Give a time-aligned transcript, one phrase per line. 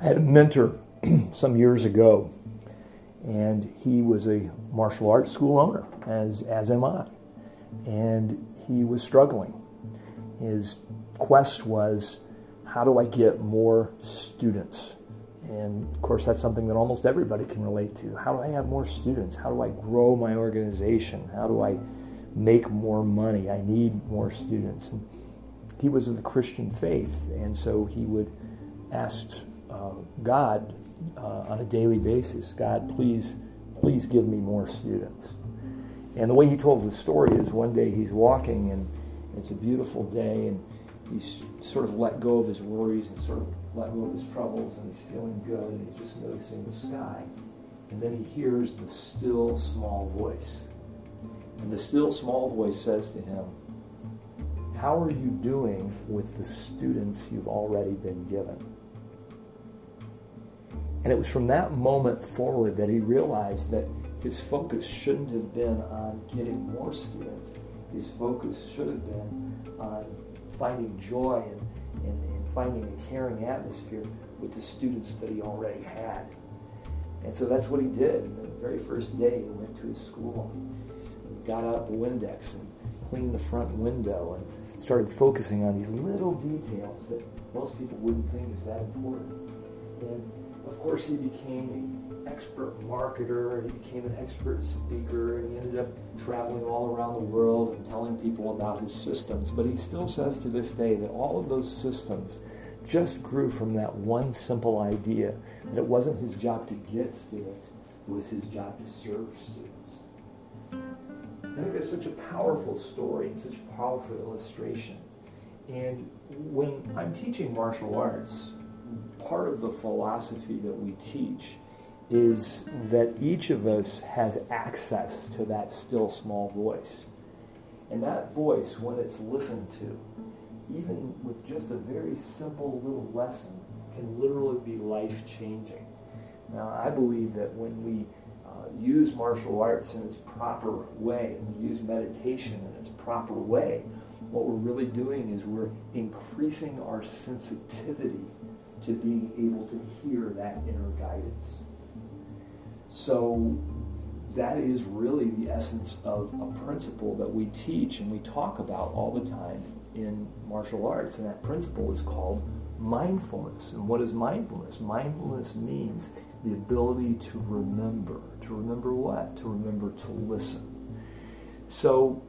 [0.00, 0.78] I had a mentor
[1.30, 2.32] some years ago,
[3.22, 7.06] and he was a martial arts school owner, as, as am I.
[7.86, 9.52] And he was struggling.
[10.40, 10.76] His
[11.18, 12.20] quest was
[12.64, 14.96] how do I get more students?
[15.42, 18.16] And of course, that's something that almost everybody can relate to.
[18.16, 19.36] How do I have more students?
[19.36, 21.28] How do I grow my organization?
[21.34, 21.76] How do I
[22.34, 23.50] make more money?
[23.50, 24.92] I need more students.
[24.92, 25.06] And
[25.78, 28.32] he was of the Christian faith, and so he would
[28.92, 29.42] ask
[30.22, 30.74] God
[31.16, 33.36] uh, on a daily basis, God, please,
[33.80, 35.34] please give me more students.
[36.16, 38.88] And the way he tells the story is one day he's walking and
[39.36, 40.64] it's a beautiful day and
[41.10, 44.28] he's sort of let go of his worries and sort of let go of his
[44.32, 47.22] troubles and he's feeling good and he's just noticing the sky.
[47.90, 50.70] And then he hears the still small voice.
[51.58, 53.44] And the still small voice says to him,
[54.76, 58.58] How are you doing with the students you've already been given?
[61.02, 63.86] And it was from that moment forward that he realized that
[64.22, 67.54] his focus shouldn't have been on getting more students.
[67.92, 70.04] His focus should have been on
[70.58, 71.60] finding joy and,
[72.04, 74.04] and, and finding a caring atmosphere
[74.40, 76.26] with the students that he already had.
[77.24, 78.24] And so that's what he did.
[78.24, 82.54] And the very first day, he went to his school and got out the Windex
[82.54, 82.70] and
[83.08, 87.22] cleaned the front window and started focusing on these little details that
[87.54, 89.50] most people wouldn't think is that important.
[90.02, 95.50] And of course, he became an expert marketer and he became an expert speaker and
[95.50, 95.88] he ended up
[96.22, 99.50] traveling all around the world and telling people about his systems.
[99.50, 102.40] But he still says to this day that all of those systems
[102.84, 105.34] just grew from that one simple idea
[105.66, 107.72] that it wasn't his job to get students,
[108.08, 110.04] it was his job to serve students.
[110.72, 114.96] I think that's such a powerful story and such a powerful illustration.
[115.68, 118.54] And when I'm teaching martial arts,
[119.24, 121.56] part of the philosophy that we teach
[122.10, 127.04] is that each of us has access to that still small voice.
[127.90, 129.98] And that voice, when it's listened to,
[130.76, 133.58] even with just a very simple little lesson,
[133.94, 135.86] can literally be life changing.
[136.52, 138.06] Now, I believe that when we
[138.44, 143.34] uh, use martial arts in its proper way, and we use meditation in its proper
[143.34, 143.82] way,
[144.30, 148.20] what we're really doing is we're increasing our sensitivity
[148.84, 151.64] to being able to hear that inner guidance.
[152.88, 153.58] So
[154.34, 158.92] that is really the essence of a principle that we teach and we talk about
[158.92, 159.62] all the time
[159.94, 161.18] in martial arts.
[161.18, 162.42] And that principle is called
[162.78, 163.72] mindfulness.
[163.72, 164.80] And what is mindfulness?
[164.80, 166.10] Mindfulness means
[166.44, 168.20] the ability to remember.
[168.42, 169.36] To remember what?
[169.38, 170.66] To remember to listen.
[171.66, 172.22] So,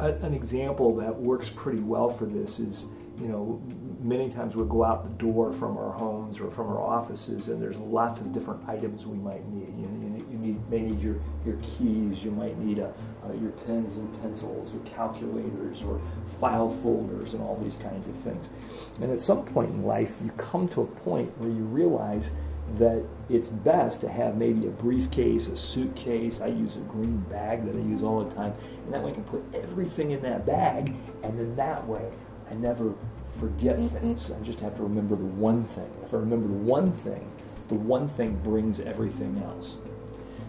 [0.00, 2.86] an example that works pretty well for this is
[3.20, 3.60] you know,
[4.00, 7.60] many times we'll go out the door from our homes or from our offices, and
[7.60, 9.68] there's lots of different items we might need.
[9.76, 12.92] You, you, you need, may need your, your keys, you might need a,
[13.24, 16.00] uh, your pens and pencils, or calculators, or
[16.40, 18.48] file folders, and all these kinds of things.
[19.00, 22.30] And at some point in life, you come to a point where you realize
[22.74, 26.42] that it's best to have maybe a briefcase, a suitcase.
[26.42, 28.52] I use a green bag that I use all the time,
[28.84, 32.10] and that way I can put everything in that bag, and then that way
[32.50, 32.94] I never
[33.38, 34.30] forget things.
[34.30, 35.90] I just have to remember the one thing.
[36.04, 37.30] If I remember the one thing,
[37.68, 39.76] the one thing brings everything else.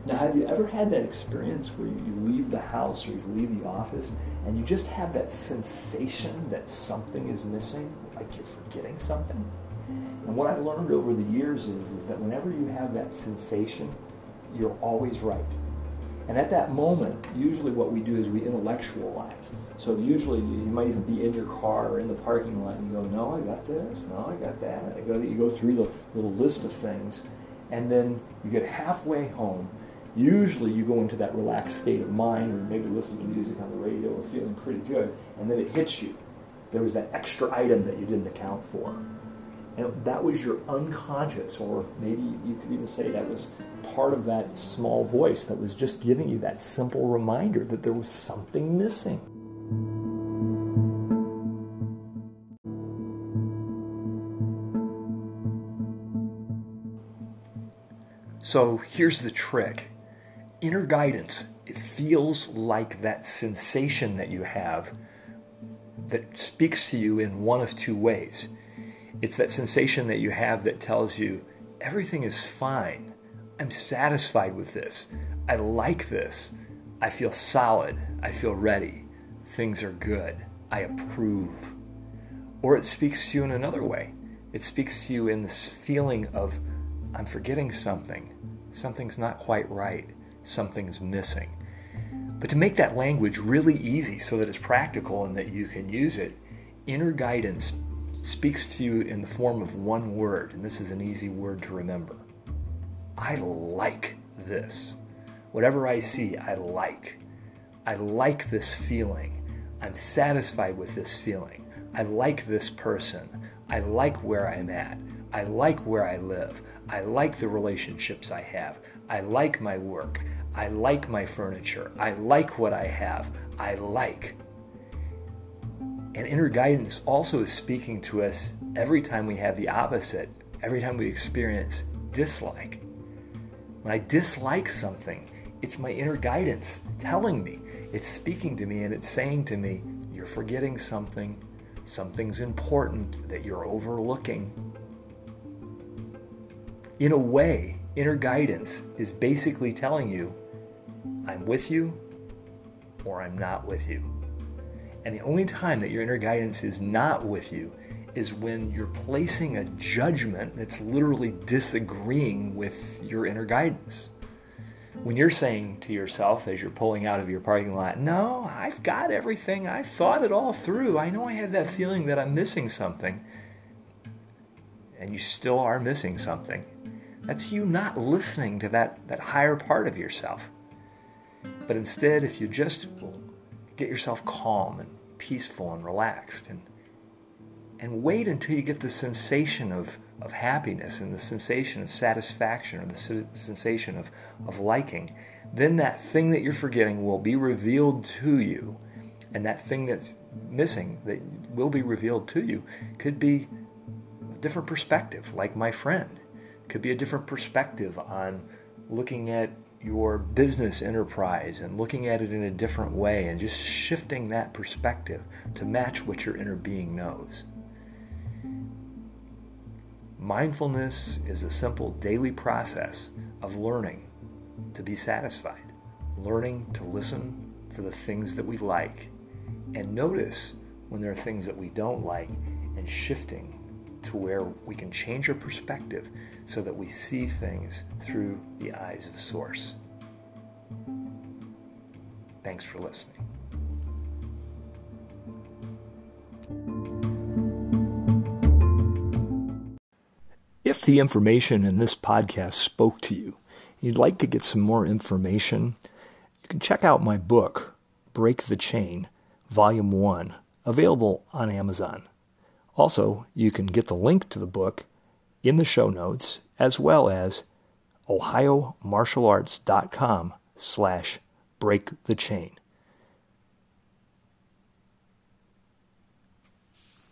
[0.06, 3.60] Now, have you ever had that experience where you leave the house or you leave
[3.60, 4.14] the office
[4.46, 9.44] and you just have that sensation that something is missing, like you're forgetting something?
[10.26, 13.94] And what I've learned over the years is, is that whenever you have that sensation,
[14.56, 15.44] you're always right.
[16.30, 19.52] And at that moment, usually what we do is we intellectualize.
[19.78, 22.88] So usually you might even be in your car or in the parking lot and
[22.88, 24.96] you go, no, I got this, no, I got that.
[24.96, 27.24] I go, you go through the little list of things
[27.72, 29.68] and then you get halfway home.
[30.16, 33.72] Usually you go into that relaxed state of mind or maybe listen to music on
[33.72, 36.16] the radio or feeling pretty good and then it hits you.
[36.70, 38.96] There was that extra item that you didn't account for.
[39.80, 44.26] And that was your unconscious, or maybe you could even say that was part of
[44.26, 48.78] that small voice that was just giving you that simple reminder that there was something
[48.78, 49.22] missing.
[58.42, 59.88] So here's the trick
[60.60, 64.92] inner guidance, it feels like that sensation that you have
[66.08, 68.50] that speaks to you in one of two ways.
[69.22, 71.44] It's that sensation that you have that tells you
[71.82, 73.14] everything is fine.
[73.60, 75.08] I'm satisfied with this.
[75.48, 76.54] I like this.
[77.02, 77.98] I feel solid.
[78.24, 79.06] I feel ready.
[79.46, 80.38] Things are good.
[80.72, 81.54] I approve.
[82.62, 84.14] Or it speaks to you in another way
[84.52, 86.60] It speaks to you in this feeling of,
[87.14, 88.34] I'm forgetting something.
[88.72, 90.10] Something's not quite right.
[90.44, 91.50] Something's missing.
[92.40, 95.88] But to make that language really easy so that it's practical and that you can
[95.90, 96.36] use it,
[96.88, 97.74] inner guidance
[98.24, 101.62] speaks to you in the form of one word, and this is an easy word
[101.64, 102.16] to remember.
[103.18, 104.96] I like this.
[105.52, 107.20] Whatever I see, I like.
[107.86, 109.42] I like this feeling.
[109.82, 111.66] I'm satisfied with this feeling.
[111.94, 113.30] I like this person.
[113.70, 114.98] I like where I'm at.
[115.34, 116.62] I like where I live.
[116.90, 118.78] I like the relationships I have.
[119.10, 120.22] I like my work.
[120.56, 121.92] I like my furniture.
[121.98, 123.32] I like what I have.
[123.58, 124.36] I like.
[126.20, 130.28] And inner guidance also is speaking to us every time we have the opposite,
[130.62, 132.84] every time we experience dislike.
[133.84, 135.32] When I dislike something,
[135.62, 137.60] it's my inner guidance telling me,
[137.94, 139.82] it's speaking to me, and it's saying to me,
[140.14, 141.42] You're forgetting something.
[141.86, 144.52] Something's important that you're overlooking.
[147.00, 150.36] In a way, inner guidance is basically telling you,
[151.30, 151.98] I'm with you
[153.06, 154.04] or I'm not with you.
[155.06, 157.72] And the only time that your inner guidance is not with you
[158.16, 164.10] is when you're placing a judgment that's literally disagreeing with your inner guidance.
[165.04, 168.84] When you're saying to yourself as you're pulling out of your parking lot, No, I've
[168.84, 169.68] got everything.
[169.68, 170.98] I've thought it all through.
[171.00, 173.24] I know I have that feeling that I'm missing something.
[175.00, 176.66] And you still are missing something.
[177.24, 180.42] That's you not listening to that, that higher part of yourself.
[181.68, 182.88] But instead, if you just
[183.80, 186.62] get yourself calm and peaceful and relaxed and
[187.80, 192.82] and wait until you get the sensation of, of happiness and the sensation of satisfaction
[192.82, 194.12] or the sensation of,
[194.48, 195.16] of liking,
[195.54, 198.78] then that thing that you're forgetting will be revealed to you.
[199.34, 200.14] And that thing that's
[200.50, 201.22] missing that
[201.52, 202.64] will be revealed to you
[202.98, 203.48] could be
[204.30, 206.20] a different perspective, like my friend.
[206.68, 208.42] Could be a different perspective on
[208.90, 213.58] looking at your business enterprise and looking at it in a different way and just
[213.58, 215.22] shifting that perspective
[215.56, 217.44] to match what your inner being knows.
[220.18, 223.10] Mindfulness is a simple daily process
[223.42, 224.06] of learning
[224.74, 225.72] to be satisfied,
[226.18, 229.08] learning to listen for the things that we like,
[229.76, 230.54] and notice
[230.90, 232.30] when there are things that we don't like,
[232.76, 233.60] and shifting
[234.02, 236.10] to where we can change our perspective
[236.50, 239.76] so that we see things through the eyes of Source.
[242.44, 243.28] Thanks for listening.
[250.66, 253.36] If the information in this podcast spoke to you,
[253.80, 255.76] you'd like to get some more information,
[256.42, 257.76] you can check out my book,
[258.14, 259.08] Break the Chain,
[259.52, 260.34] Volume 1,
[260.66, 262.04] available on Amazon.
[262.76, 264.86] Also, you can get the link to the book
[265.44, 267.44] in the show notes as well as
[268.10, 271.20] ohiomartialarts.com slash
[271.60, 272.59] break the chain.